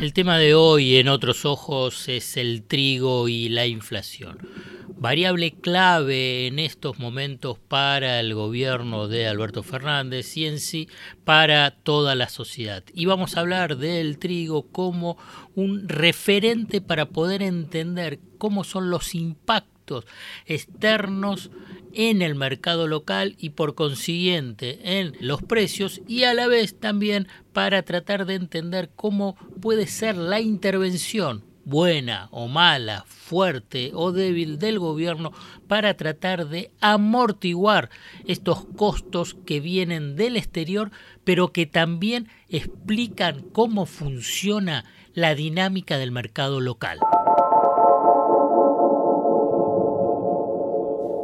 [0.00, 4.38] El tema de hoy en otros ojos es el trigo y la inflación.
[4.96, 10.88] Variable clave en estos momentos para el gobierno de Alberto Fernández y en sí
[11.24, 12.82] para toda la sociedad.
[12.94, 15.18] Y vamos a hablar del trigo como
[15.54, 19.69] un referente para poder entender cómo son los impactos
[20.46, 21.50] externos
[21.92, 27.28] en el mercado local y por consiguiente en los precios y a la vez también
[27.52, 34.58] para tratar de entender cómo puede ser la intervención buena o mala, fuerte o débil
[34.58, 35.32] del gobierno
[35.68, 37.90] para tratar de amortiguar
[38.26, 40.90] estos costos que vienen del exterior,
[41.24, 44.84] pero que también explican cómo funciona
[45.14, 46.98] la dinámica del mercado local.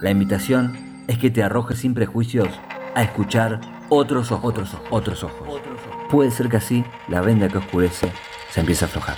[0.00, 2.48] La invitación es que te arrojes sin prejuicios
[2.94, 4.74] a escuchar otros ojos, otros
[5.24, 6.06] ojos, otros ojos.
[6.10, 8.10] Puede ser que así la venda que oscurece
[8.50, 9.16] se empiece a aflojar.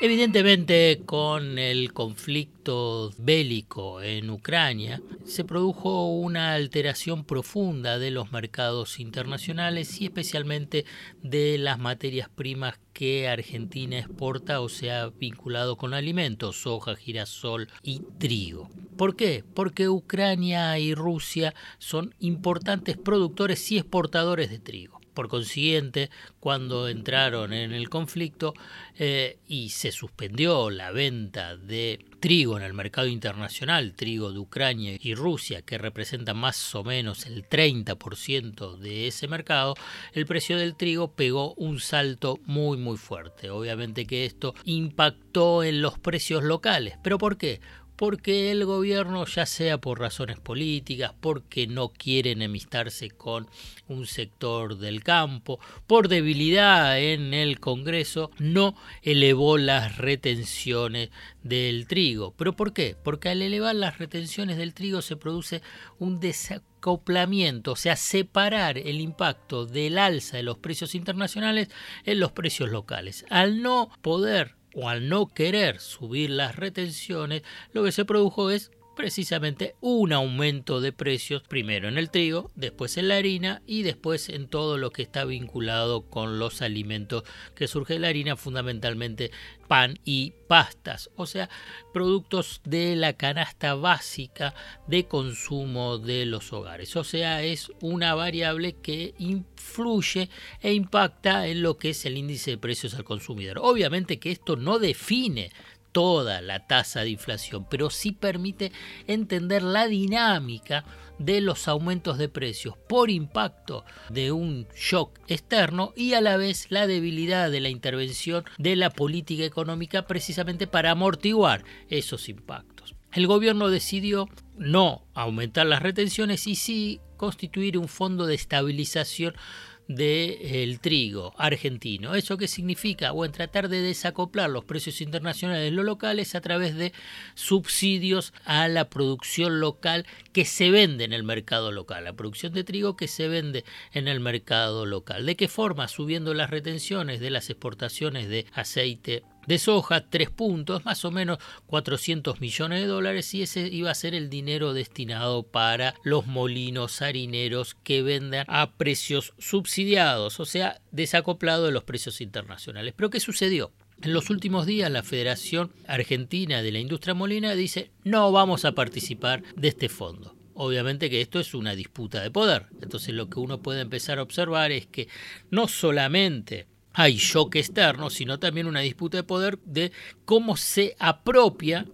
[0.00, 9.00] Evidentemente, con el conflicto bélico en Ucrania, se produjo una alteración profunda de los mercados
[9.00, 10.84] internacionales y especialmente
[11.24, 18.02] de las materias primas que Argentina exporta o sea vinculado con alimentos, soja, girasol y
[18.18, 18.70] trigo.
[18.96, 19.42] ¿Por qué?
[19.52, 24.97] Porque Ucrania y Rusia son importantes productores y exportadores de trigo.
[25.18, 28.54] Por consiguiente, cuando entraron en el conflicto
[28.96, 34.96] eh, y se suspendió la venta de trigo en el mercado internacional, trigo de Ucrania
[35.02, 39.74] y Rusia, que representa más o menos el 30% de ese mercado,
[40.12, 43.50] el precio del trigo pegó un salto muy muy fuerte.
[43.50, 46.96] Obviamente que esto impactó en los precios locales.
[47.02, 47.60] ¿Pero por qué?
[47.98, 53.48] Porque el gobierno, ya sea por razones políticas, porque no quiere enemistarse con
[53.88, 61.10] un sector del campo, por debilidad en el Congreso, no elevó las retenciones
[61.42, 62.34] del trigo.
[62.36, 62.96] ¿Pero por qué?
[63.02, 65.60] Porque al elevar las retenciones del trigo se produce
[65.98, 71.68] un desacoplamiento, o sea, separar el impacto del alza de los precios internacionales
[72.04, 73.26] en los precios locales.
[73.28, 77.42] Al no poder o al no querer subir las retenciones,
[77.72, 82.96] lo que se produjo es precisamente un aumento de precios, primero en el trigo, después
[82.96, 87.22] en la harina y después en todo lo que está vinculado con los alimentos
[87.54, 89.30] que surge de la harina, fundamentalmente
[89.68, 91.48] pan y pastas, o sea,
[91.94, 94.52] productos de la canasta básica
[94.88, 96.96] de consumo de los hogares.
[96.96, 100.28] O sea, es una variable que influye
[100.60, 103.60] e impacta en lo que es el índice de precios al consumidor.
[103.62, 105.52] Obviamente que esto no define
[105.92, 108.72] toda la tasa de inflación, pero sí permite
[109.06, 110.84] entender la dinámica
[111.18, 116.66] de los aumentos de precios por impacto de un shock externo y a la vez
[116.70, 122.94] la debilidad de la intervención de la política económica precisamente para amortiguar esos impactos.
[123.12, 129.34] El gobierno decidió no aumentar las retenciones y sí constituir un fondo de estabilización
[129.88, 132.14] del trigo argentino.
[132.14, 133.10] ¿Eso qué significa?
[133.10, 136.92] Bueno, tratar de desacoplar los precios internacionales de los locales a través de
[137.34, 142.64] subsidios a la producción local que se vende en el mercado local, la producción de
[142.64, 145.24] trigo que se vende en el mercado local.
[145.24, 145.88] ¿De qué forma?
[145.88, 151.38] Subiendo las retenciones de las exportaciones de aceite de soja, tres puntos, más o menos
[151.66, 157.00] 400 millones de dólares, y ese iba a ser el dinero destinado para los molinos
[157.00, 162.92] harineros que vendan a precios subsidiados, o sea, desacoplado de los precios internacionales.
[162.94, 163.72] Pero ¿qué sucedió?
[164.02, 168.72] En los últimos días la Federación Argentina de la Industria Molina dice no vamos a
[168.72, 170.36] participar de este fondo.
[170.54, 172.66] Obviamente que esto es una disputa de poder.
[172.82, 175.08] Entonces lo que uno puede empezar a observar es que
[175.50, 176.66] no solamente
[176.98, 179.92] hay shock externo, sino también una disputa de poder de
[180.24, 181.86] cómo se apropia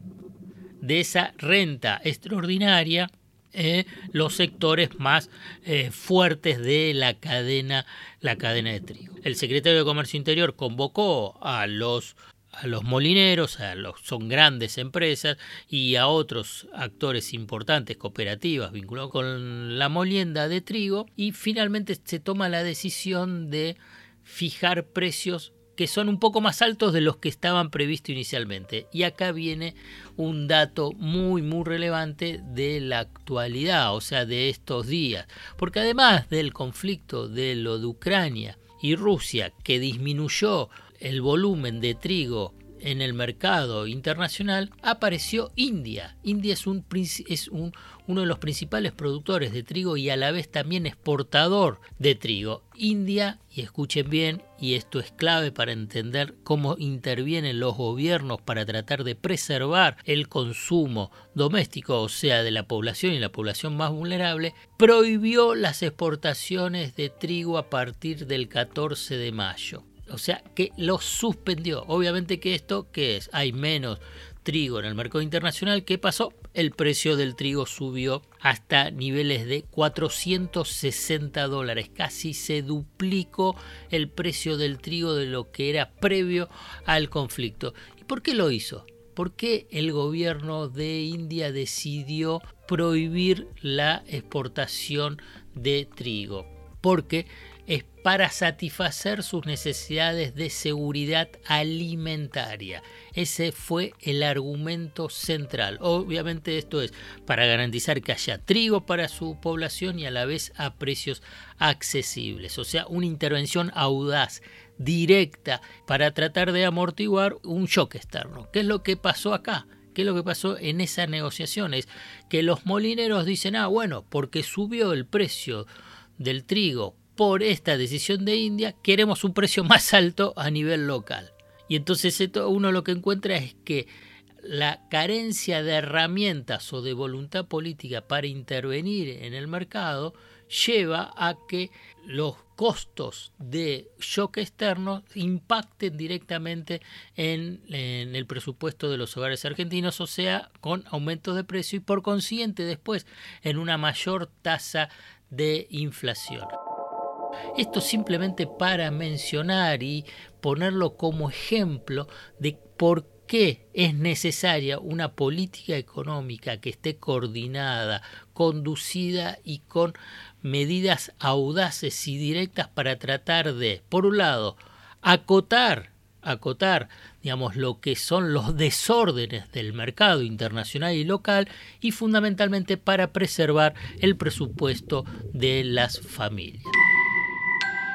[0.80, 3.10] de esa renta extraordinaria
[3.52, 5.28] eh, los sectores más
[5.62, 7.84] eh, fuertes de la cadena,
[8.20, 9.14] la cadena de trigo.
[9.22, 12.16] El secretario de Comercio Interior convocó a los
[12.50, 15.36] a los molineros, a los, son grandes empresas
[15.68, 22.20] y a otros actores importantes, cooperativas vinculados con la molienda de trigo y finalmente se
[22.20, 23.76] toma la decisión de
[24.25, 28.87] fijar precios que son un poco más altos de los que estaban previstos inicialmente.
[28.93, 29.75] Y acá viene
[30.17, 35.26] un dato muy, muy relevante de la actualidad, o sea, de estos días.
[35.56, 40.69] Porque además del conflicto de lo de Ucrania y Rusia, que disminuyó
[41.00, 46.16] el volumen de trigo en el mercado internacional, apareció India.
[46.22, 46.84] India es, un,
[47.28, 47.72] es un,
[48.06, 52.62] uno de los principales productores de trigo y a la vez también exportador de trigo.
[52.76, 58.66] India, y escuchen bien, y esto es clave para entender cómo intervienen los gobiernos para
[58.66, 63.92] tratar de preservar el consumo doméstico, o sea, de la población y la población más
[63.92, 69.84] vulnerable, prohibió las exportaciones de trigo a partir del 14 de mayo.
[70.10, 71.84] O sea, que lo suspendió.
[71.86, 73.30] Obviamente que esto, ¿qué es?
[73.32, 74.00] Hay menos
[74.44, 75.84] trigo en el mercado internacional.
[75.84, 76.32] ¿Qué pasó?
[76.52, 81.90] El precio del trigo subió hasta niveles de 460 dólares.
[81.92, 83.56] Casi se duplicó
[83.90, 86.48] el precio del trigo de lo que era previo
[86.84, 87.74] al conflicto.
[88.00, 88.86] ¿Y por qué lo hizo?
[89.14, 95.20] ¿Por qué el gobierno de India decidió prohibir la exportación
[95.54, 96.46] de trigo?
[96.80, 97.26] Porque
[97.66, 102.82] es para satisfacer sus necesidades de seguridad alimentaria.
[103.14, 105.78] Ese fue el argumento central.
[105.81, 106.93] Obviamente esto es
[107.25, 111.22] para garantizar que haya trigo para su población y a la vez a precios
[111.58, 112.58] accesibles.
[112.58, 114.43] O sea, una intervención audaz,
[114.76, 118.50] directa, para tratar de amortiguar un shock externo.
[118.52, 119.66] ¿Qué es lo que pasó acá?
[119.94, 121.88] ¿Qué es lo que pasó en esas negociaciones?
[122.28, 125.66] Que los molineros dicen, ah, bueno, porque subió el precio
[126.19, 131.32] del trigo por esta decisión de India queremos un precio más alto a nivel local.
[131.69, 133.87] Y entonces uno lo que encuentra es que
[134.43, 140.14] la carencia de herramientas o de voluntad política para intervenir en el mercado
[140.66, 141.70] lleva a que
[142.05, 146.82] los costos de shock externo impacten directamente
[147.16, 151.81] en, en, el presupuesto de los hogares argentinos, o sea, con aumentos de precio y
[151.81, 153.06] por consiguiente después
[153.43, 154.90] en una mayor tasa
[155.31, 156.46] de inflación.
[157.56, 160.05] Esto simplemente para mencionar y
[160.41, 162.08] ponerlo como ejemplo
[162.38, 168.02] de por qué es necesaria una política económica que esté coordinada,
[168.32, 169.94] conducida y con
[170.43, 174.56] medidas audaces y directas para tratar de, por un lado,
[175.00, 175.94] acotar
[176.25, 176.88] acotar,
[177.23, 181.49] digamos, lo que son los desórdenes del mercado internacional y local
[181.81, 186.64] y fundamentalmente para preservar el presupuesto de las familias.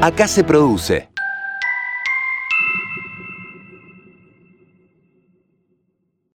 [0.00, 1.08] Acá se produce.